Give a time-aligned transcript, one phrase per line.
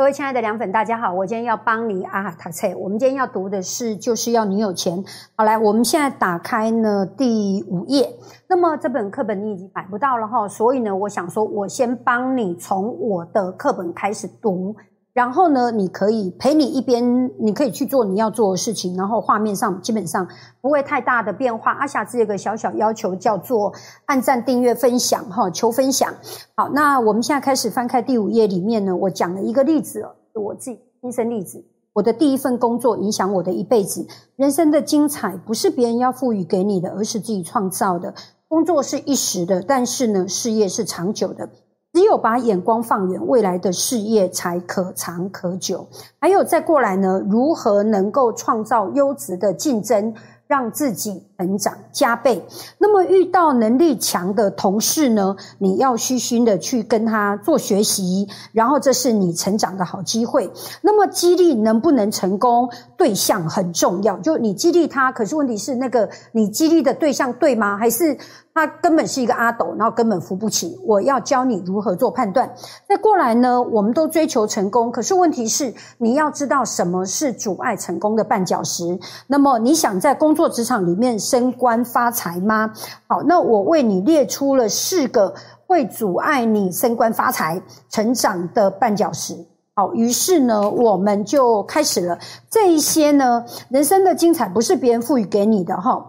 [0.00, 1.12] 各位亲爱的凉粉，大家好！
[1.12, 2.74] 我今天要帮你啊，塔菜。
[2.74, 5.04] 我们今天要读的是，就是要你有钱。
[5.36, 8.08] 好，来，我们现在打开呢第五页。
[8.48, 14.74] 那么这本课本你已经买不到了哈，所以呢，我想说，我先帮你从我的课本开始读。
[15.12, 18.96] 然后呢，你可以陪你一边，你可以去做你要做的事情。
[18.96, 20.28] 然后画面上基本上
[20.60, 21.72] 不会太大的变化。
[21.72, 23.72] 阿霞只有个小小要求，叫做
[24.06, 26.14] 按赞、订阅、分享哈，求分享。
[26.54, 30.04] 好，那我们现在开始翻开第五页里面呢，我讲了一个例子，
[30.34, 31.64] 我自己亲身例子。
[31.92, 34.06] 我的第一份工作影响我的一辈子，
[34.36, 38.14] 人生的精彩不是别人要赋予给你的，而是自己创造的。
[38.46, 41.50] 工作是一时的，但是呢，事业是长久的。
[42.00, 45.86] 只有把眼光放远，未来的事业才可长可久。
[46.18, 50.14] 还有再过来呢，如何能够创造优质的竞争？
[50.46, 52.44] 让自己成长加倍。
[52.78, 55.36] 那么遇到能力强的同事呢？
[55.58, 60.50] 你要虚心的去跟他做学习，然后这是你成长的好机会。
[60.82, 64.18] 那么激励能不能成功，对象很重要。
[64.18, 67.76] 就你激励他，可是问题是那个你激励的对象对吗？
[67.76, 68.18] 还是
[68.52, 70.78] 他根本是一个阿斗，然后根本扶不起？
[70.84, 72.52] 我要教你如何做判断。
[72.88, 73.62] 再过来呢？
[73.62, 78.98] 我们都追求成功，可是问题是你要知道什么是阻碍成功的绊脚石。
[79.28, 82.72] 那么你想在工作职场里面升官发财吗？
[83.06, 85.32] 好，那我为你列出了四个
[85.66, 89.46] 会阻碍你升官发财、成长的绊脚石。
[89.74, 92.18] 好，于是呢，我们就开始了
[92.50, 96.04] 这一些呢，人生的精彩不是别人赋予给你的哈。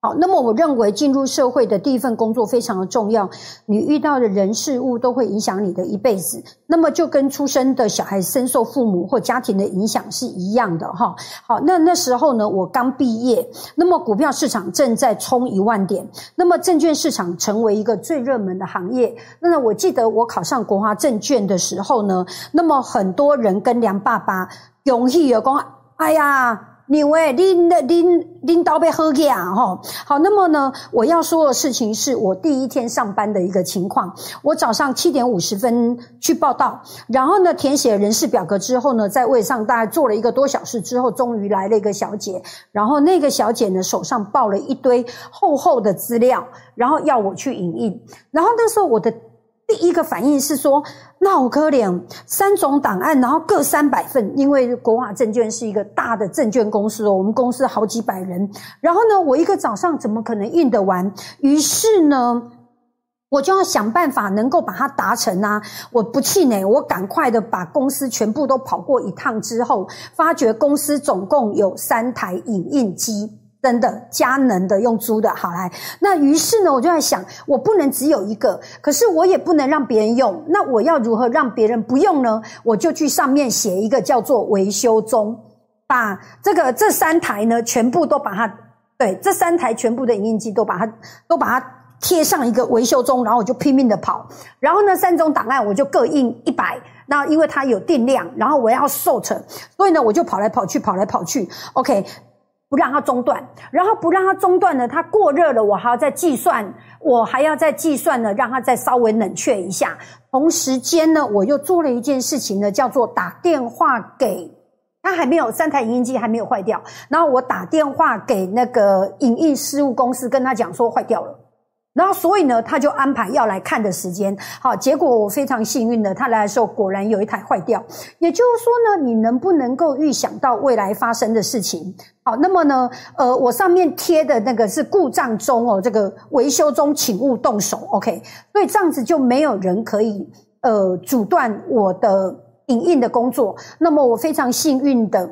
[0.00, 3.28] 好，那么我认为进入社会的第一份工作非常的重要，
[3.66, 6.40] 你遇到的人事物都会影响你的一辈子。
[6.68, 11.16] 那么就跟出生的小孩深受父母或家庭的影响是一样的哈。
[11.44, 19.16] 好，那那时候呢，我刚毕业，那么股票市场正在冲一万点，那么证券市场成为一个最热门的行业。
[19.40, 24.48] 那我记得我考上国华证券的时候呢，那么很多人跟梁爸爸
[24.84, 25.60] 勇气有讲，
[25.96, 26.67] 哎呀。
[26.88, 34.14] 因为拎的拎拎刀被喝起啊哈，好，那么呢，我要说的事情是我第一天上班的一个情况。
[34.42, 49.12] 我早上七点五十分去报道，然后呢，填写人事表格之后呢，在位上大概坐了一个多小时之后，终于来了一个小姐，然后那个小姐呢手上抱了一堆厚厚的资料，然后要我去影印，然后那时候我的。
[49.68, 50.82] 第一个反应是说，
[51.18, 61.12] 那我可怜三种档案，然后各三百份，因为国华证券是一个大的证券公司哦，我们公司好几百人，然后呢，我一个早上怎么可能印得完？
[61.40, 62.44] 于是呢，
[63.28, 65.60] 我就要想办法能够把它达成啊！
[65.92, 73.37] 我不气馁，我赶快的把公司全部都跑过一趟之后，发觉公司总共有三台影印机。
[73.60, 75.70] 真的，佳能的用租的好来，
[76.00, 82.40] 那于是呢，我就在想，我不能只有一个，可是我也不能让别人用，那我要如何让别人不用呢？
[82.62, 85.36] 我就去上面写一个叫做维修中，
[85.88, 88.54] 把这个这三台呢，全部都把它，
[88.96, 90.92] 对，这三台全部的影印机都把它
[91.26, 91.66] 都把它
[92.00, 94.24] 贴上一个维修中，然后我就拼命的跑，
[94.60, 99.42] 然后呢，三种档案我就各印一百，那因为它有定量，然后我要售成，
[99.76, 102.04] 所以呢，我就跑来跑去，跑来跑去，OK。
[102.68, 109.96] 不让它中断，然后不让它中断呢，它过热了，我还要再计算，我还要再计算呢，让它再稍微冷却一下。
[110.30, 114.54] 同时间呢，我又做了一件事情呢，叫做打电话给，
[115.02, 121.47] 它还没有三台影音机还没有坏掉，然后我打电话给那个影印事务公司，跟他讲说坏掉了。
[121.98, 124.36] 然后，所以呢，他就安排要来看的时间。
[124.60, 127.84] 好，结果我非常幸运的，他来的时候果然有一台坏掉。
[128.20, 131.92] 也就是说呢，你能不能够预想到未来发生的事情？
[132.22, 137.78] 好，那么呢，呃，我上面贴的那个是故障中哦，这个维修中，请勿动手。
[137.90, 138.22] OK，
[138.52, 142.32] 所以这样子就没有人可以呃阻断我的
[142.66, 143.56] 影印的工作。
[143.80, 145.28] 那么我非常幸运的。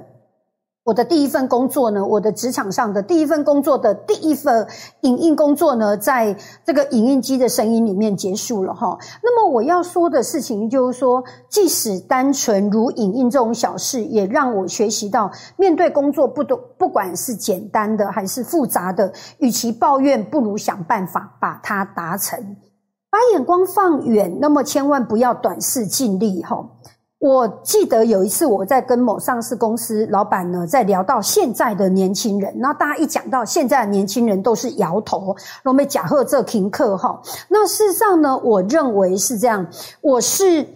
[0.86, 4.64] 我的第一份工作呢，我的职场上的第一份工作的第一份
[5.00, 8.96] 影印工作呢，在这个影印机的声音里面结束了哈。
[9.20, 22.38] 那么我要说的事情就是说，即使单纯如影印这种小事，也让我学习到，面对工作不都不管是简单的还是复杂的，与其抱怨，不如想办法把它达成。
[23.10, 26.64] 把眼光放远，那么千万不要短视尽力哈。
[27.18, 35.34] 我记得有一次我在跟某上市公司老板呢，在聊到现在的年轻人，那大家一讲到现在的年轻人，都是摇头，
[35.64, 37.22] 我们假贺这停课哈。
[37.48, 39.66] 那事实上呢，我认为是这样，
[40.02, 40.66] 我是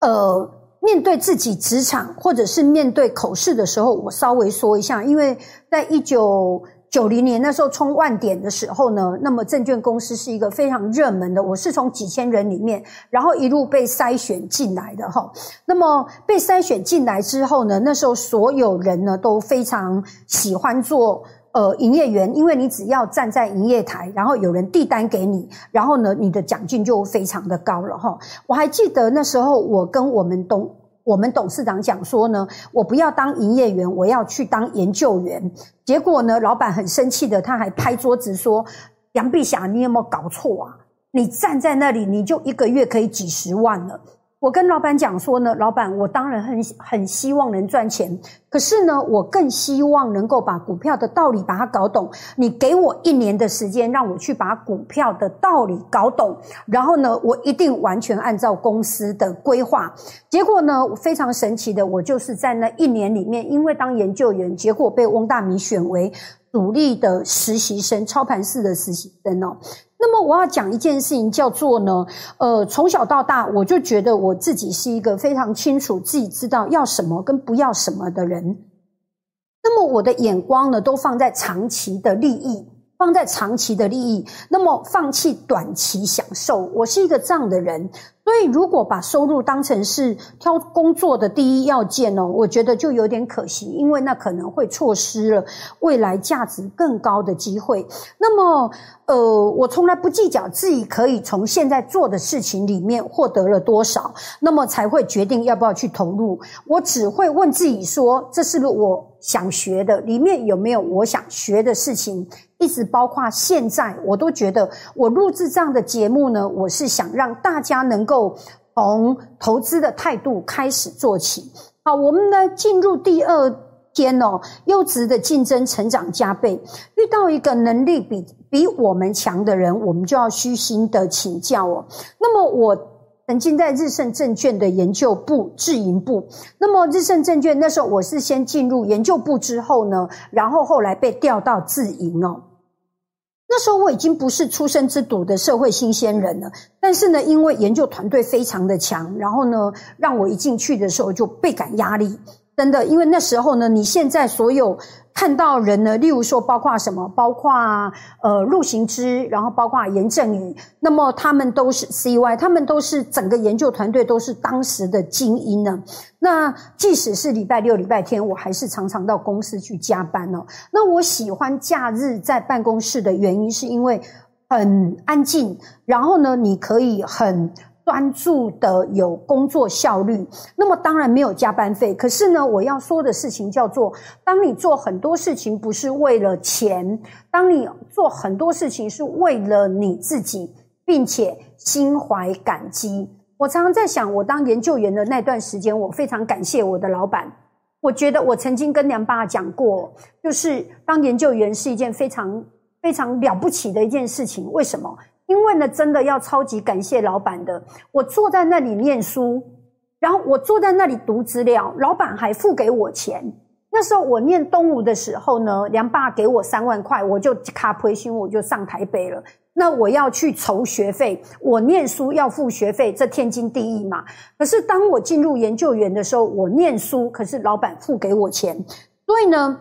[0.00, 0.50] 呃，
[0.80, 5.38] 面对自己职场或者是面对口试的时候，我稍微说一下，因为
[5.70, 6.62] 在一九。
[6.94, 11.42] 九零年那时候冲万点的时候呢，那么证券公司是一个非常热门的。
[11.42, 12.80] 我是从几千人里面，
[13.10, 15.28] 然后一路被筛选进来的哈。
[15.66, 28.16] 那么被筛选进来之后呢，那时候所有人呢都非常喜欢做呃营业员，因为你只要站在营业台，然后有人递单给你，然后呢你的奖金就非常的高了哈。
[28.46, 30.72] 我还记得那时候我跟我们董。
[31.04, 35.52] 我们董事长讲说呢，我不要当营业员，我要去当研究员。
[35.84, 38.64] 结果呢，老板很生气的，他还拍桌子说
[39.12, 40.76] ：“杨碧霞，你有没有搞错啊？
[41.10, 44.00] 你站在那里，你就一个月可以几十万了。”
[44.40, 48.18] 我跟老板讲说呢，老板，我当然很很希望能赚钱，
[48.50, 52.10] 可是呢，我更希望能够把股票的道理把它搞懂。
[52.36, 56.36] 你给我一年的时间，让我去把股票的道理搞懂，
[56.66, 59.94] 然后呢，我一定完全按照公司的规划。
[60.28, 66.12] 结果呢，非常神奇的，我就是在那一年里面，因为当研究员，结果被翁大明选为
[66.52, 69.56] 主力的实习生，操盘室的实习生哦。
[70.06, 72.04] 那么我要讲一件事情，叫做呢，
[72.36, 78.58] 呃，从小到大，我就觉得我自己是一个非常清楚自己知道要什么跟不要什么的人。
[79.62, 82.68] 那么我的眼光呢，都放在长期的利益，
[82.98, 84.26] 放在长期的利益。
[84.50, 87.88] 那么放弃短期享受，我是一个这样的人。
[88.24, 95.44] 所以，如果把收入当成是挑工作的第一要件哦，我觉得就有点可惜，因为那可能会错失了
[95.80, 97.86] 未来价值更高的机会。
[98.18, 98.70] 那么，
[99.04, 106.40] 呃，我从来不计较自己可以从现在做的事情里面获得了多少，那么才会决定要不要去投入。
[106.66, 110.00] 我只会问自己说：这是不是我想学的？
[110.00, 112.26] 里面有没有我想学的事情？
[112.58, 118.36] 一直包括现在，我都觉得我录制这样的节目呢，我是想让大家能够够
[118.74, 121.50] 从投资的态度开始做起。
[121.82, 123.54] 好，我们呢进入第二
[123.92, 126.62] 天哦，优质的竞争成长加倍，
[126.96, 131.84] 遇到一个能力比比我们强的人，我们就要虚心的请教哦。
[132.20, 132.94] 那么我。
[133.26, 136.28] 曾经在日盛证券的研究部、自营部。
[136.58, 142.42] 那么日盛证券那时候，我是先进入研究部之后呢，然后后来被调到自营哦。
[143.56, 152.18] 那时候我已经不是出生之犊的社会新鲜人了，但是呢，因为研究团队非常的强，然后呢，让我一进去的时候就倍感压力。
[152.56, 154.78] 真的，因为那时候呢，你现在所有。
[155.16, 157.52] 看到人呢，例如说，包括什么，包括
[158.20, 165.80] 呃陆行之，然后包括严正宇，那么他们都是 CY，他们都是整个研究团队都是当时的精英呢。
[166.18, 170.44] 那即使是礼拜六、礼拜天，我还是常常到公司去加班哦。
[170.72, 174.00] 那我喜欢假日在办公室的原因，是因为
[174.48, 177.52] 很安静，然后呢，你可以很。
[177.84, 180.26] 专注的有工作效率，
[180.56, 181.94] 那么当然没有加班费。
[181.94, 183.92] 可是呢，我要说的事情叫做：
[184.24, 186.98] 当你做很多事情不是为了钱，
[187.30, 190.54] 当你做很多事情是为了你自己，
[190.84, 193.10] 并且心怀感激。
[193.36, 197.30] 我常常在想，我当研究员的那段时间，我非常感谢我的老板。
[197.80, 199.92] 我觉得我曾经跟梁爸讲过，
[200.22, 202.42] 就是当研究员是一件非常
[202.80, 204.50] 非常了不起的一件事情。
[204.52, 204.96] 为什么？
[205.26, 207.62] 因为呢，真的要超级感谢老板的。
[207.92, 209.42] 我坐在那里念书，
[209.98, 213.32] 然后我坐在那里读资料，老板还付给我钱。
[213.72, 219.22] 那时候我念东吴的时候呢，梁爸给我三万块，我就卡培训，我就上台北了。
[219.54, 224.04] 那我要去筹学费，我念书要付学费，这天经地义嘛。
[224.36, 228.64] 可是当我进入研究员的时候，我念书，可是老板付给我钱，
[229.06, 229.58] 所以呢。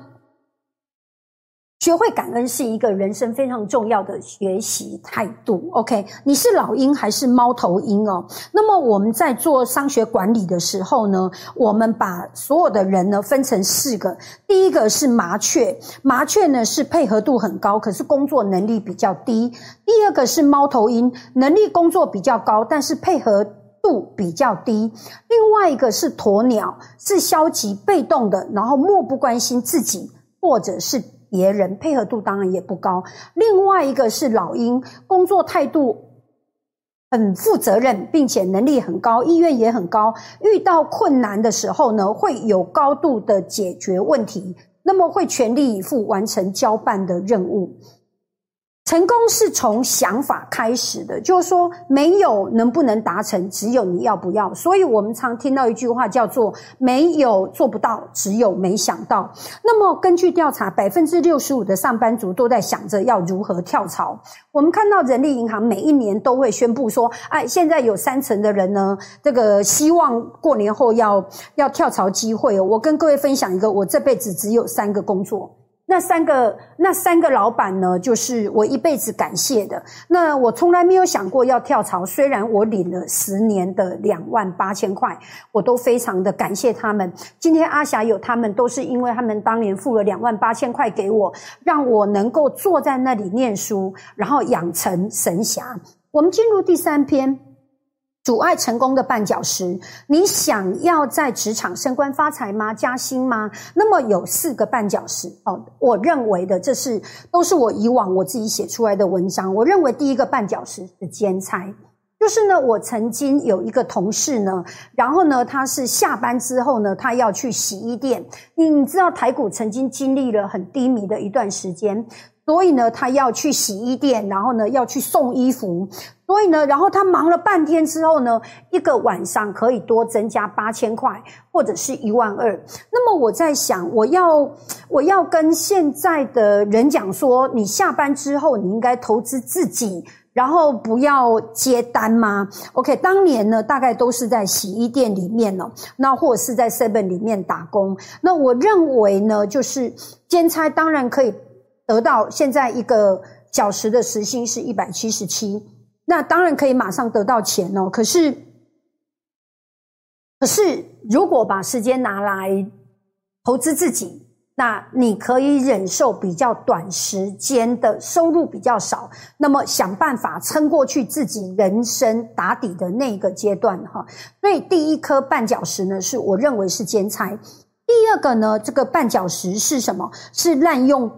[1.83, 5.69] 学会感恩是一个人生非常重要的学习态度。
[5.73, 8.25] OK，你是老鹰还是猫头鹰哦？
[8.53, 14.15] 那么我们在做商学管理的时候呢，我们把所有的人呢分成四个。
[14.47, 19.49] 第一个是麻雀，麻雀呢是配合度很高，可是工作能力比较低。
[19.85, 23.43] 第二个是猫头鹰，能力工作比较高，但是配合
[23.81, 24.89] 度比较低。
[25.27, 30.09] 另外一个是鸵鸟，是消极被动的，然后漠不关心自己，
[30.39, 31.03] 或者是。
[31.33, 33.03] 别人配合度当然也不高。
[33.33, 35.97] 另外一个是老鹰，工作态度
[37.09, 40.13] 很负责任，并且能力很高，意愿也很高。
[40.41, 47.77] 遇到困难的时候呢，会有高度的解决问题，那么会全力以赴完成交办的任务。
[48.93, 54.53] 成功是从想法开始的，就是说没有能不能达成，只有你要不要。
[54.53, 59.27] 所以我们常听到一句话叫做“没有做不到，只有没想到”。
[59.65, 64.15] 那么根据调查，百分之六十五的上班族都在想着要如何跳槽。
[64.51, 75.62] 我们看到人力银行每一年都会宣布说：“哎，现在有三成的人呢，这个希望过年后要要跳槽机会。”我跟各位分享一个，我这辈子只有三个工作。
[75.93, 79.79] 那三个那三个老板呢，就是我一辈子感谢的。
[80.07, 85.15] 那我从来没有想过要跳槽，虽然我领了十年的两万八千块，
[85.51, 87.13] 我都非常的感谢他们。
[87.37, 91.31] 今天阿霞有他们，都是因为他们当年付了两万八千块给我，
[91.63, 95.79] 让我能够坐在那里念书，然后养成神侠。
[96.09, 97.52] 我们进入第三篇。
[98.23, 99.77] 阻碍成功的绊脚石，
[100.07, 102.73] 你想要在职场升官发财吗？
[102.73, 103.51] 加薪吗？
[103.75, 105.65] 那么有四个绊脚石哦。
[105.77, 109.53] 我认为的，这是都是我以往我自己写出来的文章。
[109.53, 111.75] 我认为第一个绊脚石是兼差，
[112.17, 114.63] 就是呢，我曾经有一个同事呢，
[114.95, 118.25] 然后呢，他是下班之后呢，他要去洗衣店。
[118.55, 122.05] 你知道台股曾经经历了很低迷的一段时间。
[122.45, 125.87] 所以呢，他要去洗衣店，然后呢，要去送衣服。
[126.25, 131.21] 所以呢，然后他忙了半天之后呢，一个晚上可以多增加八千块，
[131.51, 132.61] 或者是一万二。
[132.91, 134.49] 那么我在想，我要
[134.89, 147.95] 我要跟现在的人讲说，你下班之后你应该投资自己，然后不要接单吗？OK，当年呢，大概都是在洗衣店里面哦，那或者是在 Seven 里面打工。
[148.21, 149.93] 那我认为呢，就是
[150.27, 151.33] 兼差当然可以。
[151.85, 153.21] 得到现在一个
[153.51, 155.61] 小时的时薪是一百七十七，
[156.05, 157.89] 那当然可以马上得到钱哦。
[157.89, 158.35] 可是，
[160.39, 162.65] 可是如果把时间拿来
[163.43, 174.05] 投资自己，那你可以忍受比较短时间的收入比较少，那么想办法撑过去自己人生打底的那个阶段哈。
[174.39, 177.37] 所以第一颗绊脚石呢，是我认为是兼差；
[177.85, 180.09] 第二个呢，这个绊脚石是什么？
[180.31, 181.11] 是滥用。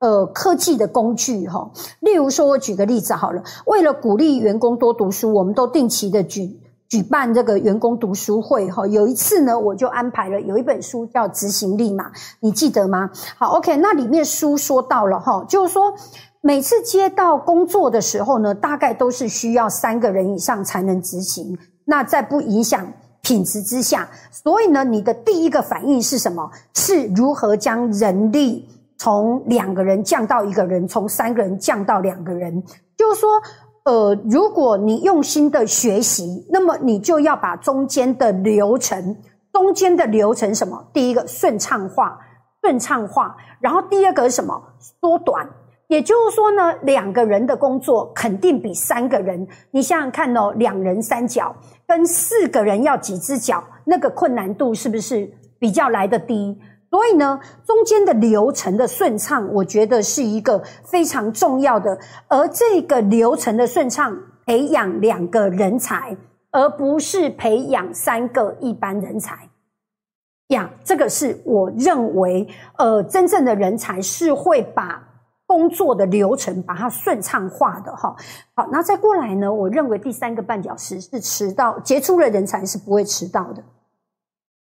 [0.00, 3.42] 呃，科技的工具哈，例如说，我举个例子好了。
[3.66, 8.86] 为了鼓励员工多读书，我们都定期的举举办这个员工读书会哈。
[8.86, 13.10] 有一次呢，我就安排了有一本书叫《执行力》嘛，你记得吗？
[13.36, 15.92] 好，OK，那里面书说到了哈，就是说
[16.40, 21.58] 每次接到工作的时候呢，大概都是需要三个人以上才能执行。
[21.84, 22.86] 那在不影响
[23.20, 26.48] 品质之下，所以呢，你的第一个反应是什么？
[26.74, 28.68] 是如何将人力？
[28.98, 32.62] 从两个人降到一个人，从三个人降到两个人，
[32.96, 33.30] 就是说，
[33.84, 39.16] 呃，如果你用心的学习，那么你就要把中间的流程，
[39.52, 40.84] 中间的流程什么？
[40.92, 42.18] 第一个顺畅化，
[42.60, 44.60] 顺畅化，然后第二个是什么？
[45.00, 45.48] 缩短。
[45.86, 56.58] 也就是说呢，两个人的工作肯定比三个人，你想想看哦，两人三脚跟四个人要几只脚，那个困难度是不是比较来的低？
[56.90, 61.98] 所以呢，中间的流程的顺畅，我觉得是一个非常重要的。
[62.28, 64.16] 而这个流程的顺畅，
[64.46, 66.16] 培养两个人才，
[66.50, 69.50] 而不是培养三个一般人才。
[70.48, 75.02] 呀，这个是我认为，呃，真正的人才是会把
[75.46, 78.16] 工作的流程把它顺畅化的哈。
[78.54, 83.62] 好，那再过来呢，我认为第三个绊脚石是迟到，杰出的人才是不会迟到的。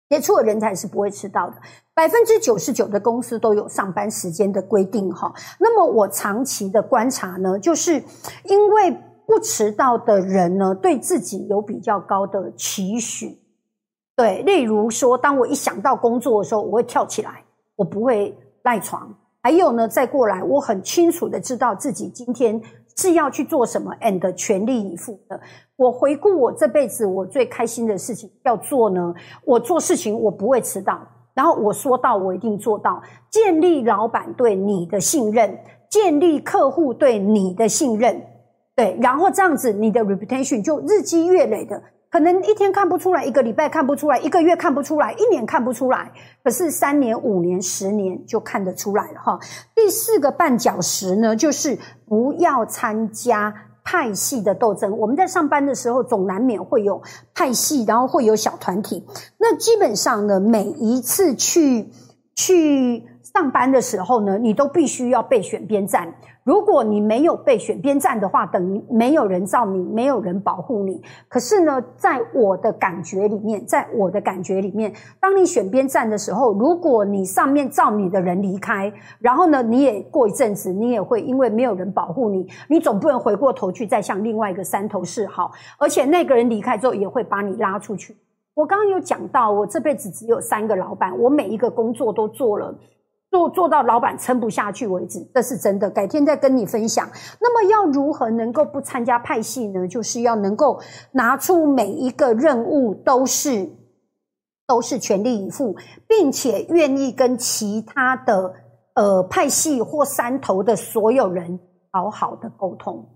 [0.08, 1.56] 接触的人才是不会迟到的，
[1.92, 5.32] 百分之九十九的公司都有上班时间的规定哈。
[5.58, 8.02] 那么我长期的观察呢，就是
[8.44, 8.96] 因为
[9.26, 13.38] 不迟到的人呢，对自己有比较高的期许。
[14.14, 17.44] 对，例如说，当我一想到工作的时候，我会跳起来，
[17.74, 19.12] 我不会赖床。
[19.42, 22.62] 还有呢，再过来，我很清楚的知道自己今天。
[22.96, 25.38] 是要去做什么，and 全力以赴的。
[25.76, 29.14] 我回顾我这辈子，我最开心的事情要做呢。
[29.44, 30.98] 我做事情我不会迟到，
[31.34, 33.02] 然后我说到我一定做到。
[33.30, 35.58] 建立老板对你的信任，
[35.90, 38.22] 建立客户对你的信任，
[38.74, 41.82] 对，然后这样子你的 reputation 就日积月累的。
[42.10, 49.38] 可能一天看不出来，一个礼拜看不出来，一个月看不出来，一年看不出来，可是三年、五年、十年就看得出来了哈。
[49.74, 53.52] 第四个绊脚石呢，就是不要参加
[53.84, 54.96] 派系的斗争。
[54.96, 57.02] 我们在上班的时候，总难免会有
[57.34, 59.04] 派系，然后会有小团体。
[59.38, 61.90] 那基本上呢，每一次去
[62.34, 66.14] 去上班的时候呢，你都必须要被选边站。
[66.46, 71.02] 如果你没有被选边站的话，等于没有人罩你，没有人保护你。
[71.26, 85.50] 可是呢，在我的感觉里面，在我的感觉里面，当你选边站的时候，如果你上面罩你的人离开，然后呢，你也过一阵子，你也会因为没有人保护你，你总不能回过头去再向另外一个山头示好。
[85.78, 88.16] 而且那个人离开之后，也会把你拉出去。
[88.54, 92.72] 我刚刚有讲到，我这辈子只有三个老板，我每一个工作都做了。
[93.30, 95.90] 做做到老板撑不下去为止，这是真的。
[95.90, 97.08] 改天再跟你分享。
[97.40, 99.86] 那么要如何能够不参加派系呢？
[99.86, 100.80] 就是要能够
[101.12, 103.68] 拿出每一个任务都是
[104.66, 105.76] 都是全力以赴，
[106.08, 108.54] 并且愿意跟其他的
[108.94, 111.58] 呃派系或山头的所有人
[111.90, 113.06] 好好的沟通，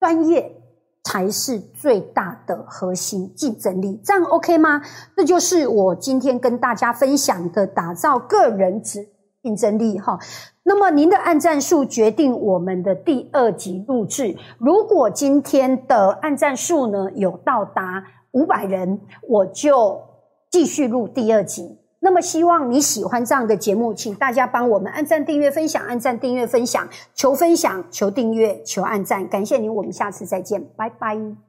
[0.00, 0.62] 专业
[1.04, 4.00] 才是最大的核心竞争力。
[4.04, 4.82] 这样 OK 吗？
[5.16, 9.06] 这就是我今天跟大家分享的打造个人值
[9.46, 10.18] 竞争力哈。
[10.64, 14.36] 那么您的按赞数决定我们的第二集录制。
[14.58, 20.02] 如果今天的按赞数呢有到达五百人，我就
[20.50, 21.78] 继续录第二集。
[22.00, 29.28] 那么希望你喜欢这样的节目，请大家帮我们按赞、订阅、分享，按赞、订阅、分享，求分享、求订阅、求按赞。
[29.28, 31.45] 感谢您，我们下次再见，拜拜。